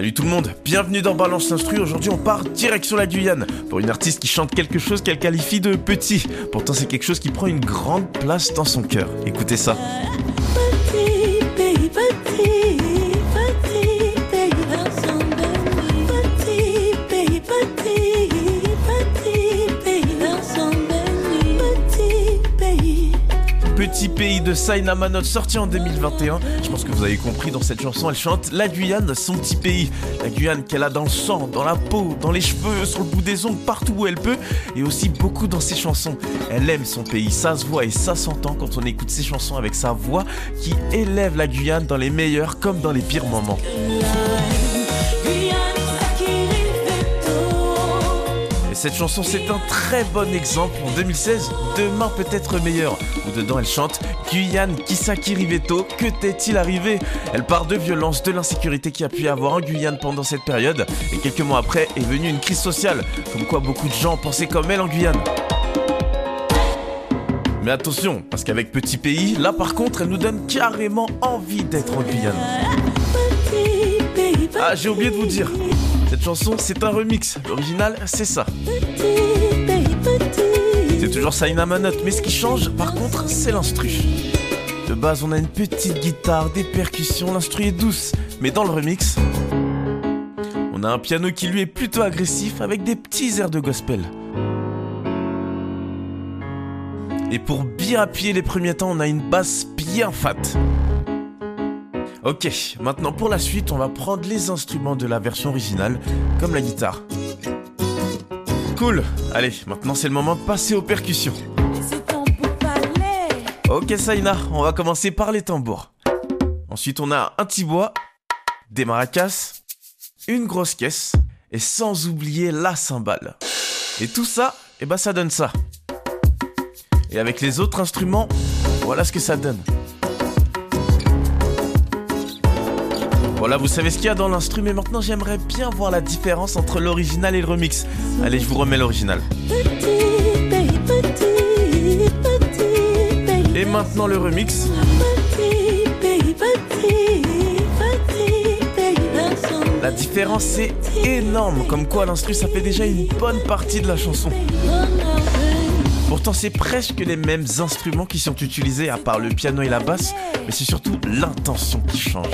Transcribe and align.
Salut 0.00 0.14
tout 0.14 0.22
le 0.22 0.30
monde, 0.30 0.54
bienvenue 0.64 1.02
dans 1.02 1.14
Balance 1.14 1.52
Instru. 1.52 1.78
Aujourd'hui, 1.78 2.08
on 2.08 2.16
part 2.16 2.42
direction 2.44 2.96
la 2.96 3.06
Guyane 3.06 3.46
pour 3.68 3.80
une 3.80 3.90
artiste 3.90 4.18
qui 4.18 4.28
chante 4.28 4.54
quelque 4.54 4.78
chose 4.78 5.02
qu'elle 5.02 5.18
qualifie 5.18 5.60
de 5.60 5.76
petit. 5.76 6.24
Pourtant, 6.52 6.72
c'est 6.72 6.86
quelque 6.86 7.02
chose 7.02 7.20
qui 7.20 7.28
prend 7.28 7.48
une 7.48 7.60
grande 7.60 8.10
place 8.10 8.54
dans 8.54 8.64
son 8.64 8.80
cœur. 8.80 9.10
Écoutez 9.26 9.58
ça. 9.58 9.76
Petit 23.92 24.08
pays 24.08 24.40
de 24.40 24.54
Saina 24.54 24.94
Manot 24.94 25.24
sorti 25.24 25.58
en 25.58 25.66
2021. 25.66 26.38
Je 26.62 26.70
pense 26.70 26.84
que 26.84 26.92
vous 26.92 27.02
avez 27.02 27.16
compris 27.16 27.50
dans 27.50 27.60
cette 27.60 27.82
chanson, 27.82 28.08
elle 28.08 28.16
chante 28.16 28.52
la 28.52 28.68
Guyane, 28.68 29.12
son 29.16 29.34
petit 29.34 29.56
pays. 29.56 29.90
La 30.22 30.30
Guyane 30.30 30.62
qu'elle 30.62 30.84
a 30.84 30.90
dans 30.90 31.02
le 31.02 31.08
sang, 31.08 31.48
dans 31.52 31.64
la 31.64 31.74
peau, 31.74 32.16
dans 32.20 32.30
les 32.30 32.40
cheveux, 32.40 32.84
sur 32.84 33.00
le 33.00 33.06
bout 33.06 33.20
des 33.20 33.46
ongles, 33.46 33.58
partout 33.66 33.92
où 33.96 34.06
elle 34.06 34.14
peut. 34.14 34.36
Et 34.76 34.84
aussi 34.84 35.08
beaucoup 35.08 35.48
dans 35.48 35.58
ses 35.58 35.74
chansons. 35.74 36.16
Elle 36.50 36.70
aime 36.70 36.84
son 36.84 37.02
pays, 37.02 37.32
ça 37.32 37.56
se 37.56 37.66
voit 37.66 37.84
et 37.84 37.90
ça 37.90 38.14
s'entend 38.14 38.54
quand 38.54 38.78
on 38.78 38.82
écoute 38.82 39.10
ses 39.10 39.24
chansons 39.24 39.56
avec 39.56 39.74
sa 39.74 39.92
voix 39.92 40.24
qui 40.62 40.72
élève 40.92 41.36
la 41.36 41.48
Guyane 41.48 41.86
dans 41.86 41.96
les 41.96 42.10
meilleurs 42.10 42.60
comme 42.60 42.80
dans 42.80 42.92
les 42.92 43.02
pires 43.02 43.26
moments. 43.26 43.58
Cette 48.80 48.94
chanson, 48.94 49.22
c'est 49.22 49.50
un 49.50 49.60
très 49.68 50.04
bon 50.04 50.32
exemple. 50.34 50.74
En 50.86 50.90
2016, 50.92 51.50
Demain 51.76 52.10
peut 52.16 52.24
être 52.32 52.58
meilleur. 52.62 52.96
Où 53.26 53.38
dedans, 53.38 53.58
elle 53.58 53.66
chante 53.66 54.00
Guyane, 54.32 54.74
Kisaki 54.74 55.34
Riveto, 55.34 55.86
que 55.98 56.06
t'est-il 56.06 56.56
arrivé? 56.56 56.98
Elle 57.34 57.44
part 57.44 57.66
de 57.66 57.76
violence, 57.76 58.22
de 58.22 58.32
l'insécurité 58.32 58.90
qui 58.90 59.04
a 59.04 59.10
pu 59.10 59.24
y 59.24 59.28
avoir 59.28 59.52
en 59.52 59.60
Guyane 59.60 59.98
pendant 60.00 60.22
cette 60.22 60.46
période. 60.46 60.86
Et 61.12 61.18
quelques 61.18 61.42
mois 61.42 61.58
après, 61.58 61.88
est 61.94 62.00
venue 62.00 62.30
une 62.30 62.40
crise 62.40 62.58
sociale. 62.58 63.04
Comme 63.34 63.44
quoi, 63.44 63.60
beaucoup 63.60 63.86
de 63.86 63.92
gens 63.92 64.16
pensaient 64.16 64.46
comme 64.46 64.70
elle 64.70 64.80
en 64.80 64.88
Guyane. 64.88 65.20
Mais 67.62 67.72
attention, 67.72 68.22
parce 68.30 68.44
qu'avec 68.44 68.72
Petit 68.72 68.96
Pays, 68.96 69.36
là 69.36 69.52
par 69.52 69.74
contre, 69.74 70.00
elle 70.00 70.08
nous 70.08 70.16
donne 70.16 70.46
carrément 70.46 71.06
envie 71.20 71.64
d'être 71.64 71.98
en 71.98 72.00
Guyane. 72.00 72.32
Ah, 74.58 74.74
j'ai 74.74 74.88
oublié 74.88 75.10
de 75.10 75.16
vous 75.16 75.26
dire. 75.26 75.50
Cette 76.10 76.24
chanson, 76.24 76.56
c'est 76.58 76.82
un 76.82 76.88
remix. 76.88 77.38
L'original, 77.48 77.94
c'est 78.04 78.24
ça. 78.24 78.44
C'est 80.98 81.08
toujours 81.08 81.32
Saina 81.32 81.66
Manot, 81.66 81.92
mais 82.04 82.10
ce 82.10 82.20
qui 82.20 82.32
change, 82.32 82.68
par 82.70 82.94
contre, 82.94 83.28
c'est 83.28 83.52
l'instru. 83.52 83.90
De 84.88 84.94
base, 84.94 85.22
on 85.22 85.30
a 85.30 85.38
une 85.38 85.46
petite 85.46 86.00
guitare, 86.00 86.50
des 86.50 86.64
percussions, 86.64 87.32
l'instru 87.32 87.66
est 87.66 87.70
douce, 87.70 88.10
mais 88.40 88.50
dans 88.50 88.64
le 88.64 88.70
remix, 88.70 89.14
on 90.74 90.82
a 90.82 90.88
un 90.88 90.98
piano 90.98 91.30
qui 91.30 91.46
lui 91.46 91.60
est 91.60 91.66
plutôt 91.66 92.02
agressif 92.02 92.60
avec 92.60 92.82
des 92.82 92.96
petits 92.96 93.38
airs 93.38 93.48
de 93.48 93.60
gospel. 93.60 94.00
Et 97.30 97.38
pour 97.38 97.62
bien 97.62 98.00
appuyer 98.00 98.32
les 98.32 98.42
premiers 98.42 98.74
temps, 98.74 98.90
on 98.90 98.98
a 98.98 99.06
une 99.06 99.30
basse 99.30 99.64
bien 99.76 100.10
fat. 100.10 100.34
Ok, 102.22 102.50
maintenant 102.80 103.12
pour 103.12 103.30
la 103.30 103.38
suite, 103.38 103.72
on 103.72 103.78
va 103.78 103.88
prendre 103.88 104.28
les 104.28 104.50
instruments 104.50 104.94
de 104.94 105.06
la 105.06 105.18
version 105.18 105.48
originale, 105.48 105.98
comme 106.38 106.52
la 106.52 106.60
guitare. 106.60 107.00
Cool, 108.76 109.02
allez, 109.32 109.54
maintenant 109.66 109.94
c'est 109.94 110.08
le 110.08 110.12
moment 110.12 110.36
de 110.36 110.40
passer 110.40 110.74
aux 110.74 110.82
percussions. 110.82 111.32
Ok 113.70 113.94
Saina, 113.96 114.36
on 114.52 114.62
va 114.62 114.74
commencer 114.74 115.10
par 115.10 115.32
les 115.32 115.40
tambours. 115.40 115.92
Ensuite 116.68 117.00
on 117.00 117.10
a 117.10 117.32
un 117.38 117.46
tibois, 117.46 117.94
des 118.70 118.84
maracas, 118.84 119.62
une 120.28 120.46
grosse 120.46 120.74
caisse 120.74 121.12
et 121.50 121.58
sans 121.58 122.06
oublier 122.06 122.52
la 122.52 122.76
cymbale. 122.76 123.38
Et 123.98 124.08
tout 124.08 124.26
ça, 124.26 124.54
et 124.80 124.84
bah 124.84 124.98
ça 124.98 125.14
donne 125.14 125.30
ça. 125.30 125.50
Et 127.10 127.18
avec 127.18 127.40
les 127.40 127.60
autres 127.60 127.80
instruments, 127.80 128.28
voilà 128.82 129.04
ce 129.04 129.12
que 129.12 129.20
ça 129.20 129.38
donne. 129.38 129.62
Voilà, 133.40 133.56
vous 133.56 133.68
savez 133.68 133.88
ce 133.88 133.96
qu'il 133.96 134.04
y 134.04 134.10
a 134.10 134.14
dans 134.14 134.28
l'instru, 134.28 134.60
mais 134.60 134.74
maintenant 134.74 135.00
j'aimerais 135.00 135.38
bien 135.38 135.70
voir 135.70 135.90
la 135.90 136.02
différence 136.02 136.56
entre 136.56 136.78
l'original 136.78 137.34
et 137.34 137.40
le 137.40 137.46
remix. 137.46 137.86
Allez, 138.22 138.38
je 138.38 138.44
vous 138.44 138.56
remets 138.56 138.76
l'original. 138.76 139.22
Et 143.56 143.64
maintenant 143.64 144.06
le 144.06 144.18
remix. 144.18 144.68
La 149.82 149.90
différence 149.90 150.58
est 150.58 150.74
énorme, 151.02 151.66
comme 151.66 151.86
quoi 151.86 152.04
l'instru 152.04 152.34
ça 152.34 152.46
fait 152.46 152.60
déjà 152.60 152.84
une 152.84 153.06
bonne 153.18 153.40
partie 153.44 153.80
de 153.80 153.88
la 153.88 153.96
chanson. 153.96 154.30
Pourtant 156.22 156.34
c'est 156.34 156.50
presque 156.50 157.00
les 157.00 157.16
mêmes 157.16 157.46
instruments 157.60 158.04
qui 158.04 158.18
sont 158.18 158.34
utilisés 158.34 158.90
à 158.90 158.98
part 158.98 159.18
le 159.18 159.30
piano 159.30 159.62
et 159.62 159.70
la 159.70 159.80
basse, 159.80 160.14
mais 160.44 160.52
c'est 160.52 160.66
surtout 160.66 161.00
l'intention 161.08 161.80
qui 161.90 161.96
change. 161.96 162.28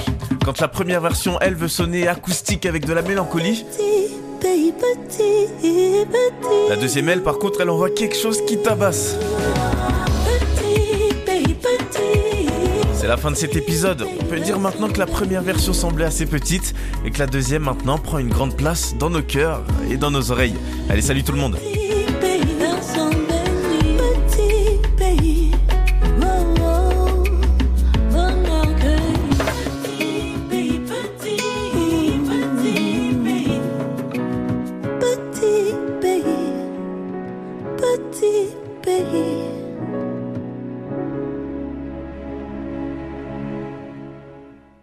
Quand 0.44 0.60
la 0.60 0.66
première 0.66 1.00
version 1.00 1.38
elle 1.40 1.54
veut 1.54 1.68
sonner 1.68 2.08
acoustique 2.08 2.66
avec 2.66 2.84
de 2.84 2.92
la 2.92 3.02
mélancolie, 3.02 3.64
la 6.68 6.74
deuxième 6.74 7.08
elle 7.10 7.22
par 7.22 7.38
contre 7.38 7.60
elle 7.60 7.70
envoie 7.70 7.90
quelque 7.90 8.16
chose 8.16 8.44
qui 8.44 8.58
tabasse. 8.58 9.14
C'est 12.92 13.06
la 13.06 13.16
fin 13.16 13.30
de 13.30 13.36
cet 13.36 13.54
épisode. 13.54 14.04
On 14.20 14.24
peut 14.24 14.40
dire 14.40 14.58
maintenant 14.58 14.88
que 14.88 14.98
la 14.98 15.06
première 15.06 15.42
version 15.42 15.72
semblait 15.72 16.06
assez 16.06 16.26
petite 16.26 16.74
et 17.04 17.12
que 17.12 17.20
la 17.20 17.28
deuxième 17.28 17.62
maintenant 17.62 17.98
prend 17.98 18.18
une 18.18 18.30
grande 18.30 18.56
place 18.56 18.96
dans 18.98 19.10
nos 19.10 19.22
cœurs 19.22 19.62
et 19.88 19.96
dans 19.96 20.10
nos 20.10 20.32
oreilles. 20.32 20.56
Allez 20.90 21.02
salut 21.02 21.22
tout 21.22 21.30
le 21.30 21.38
monde 21.38 21.56
Petit 38.86 39.02
pays. 39.02 39.02
Petit 39.02 39.12
pays. 39.12 39.25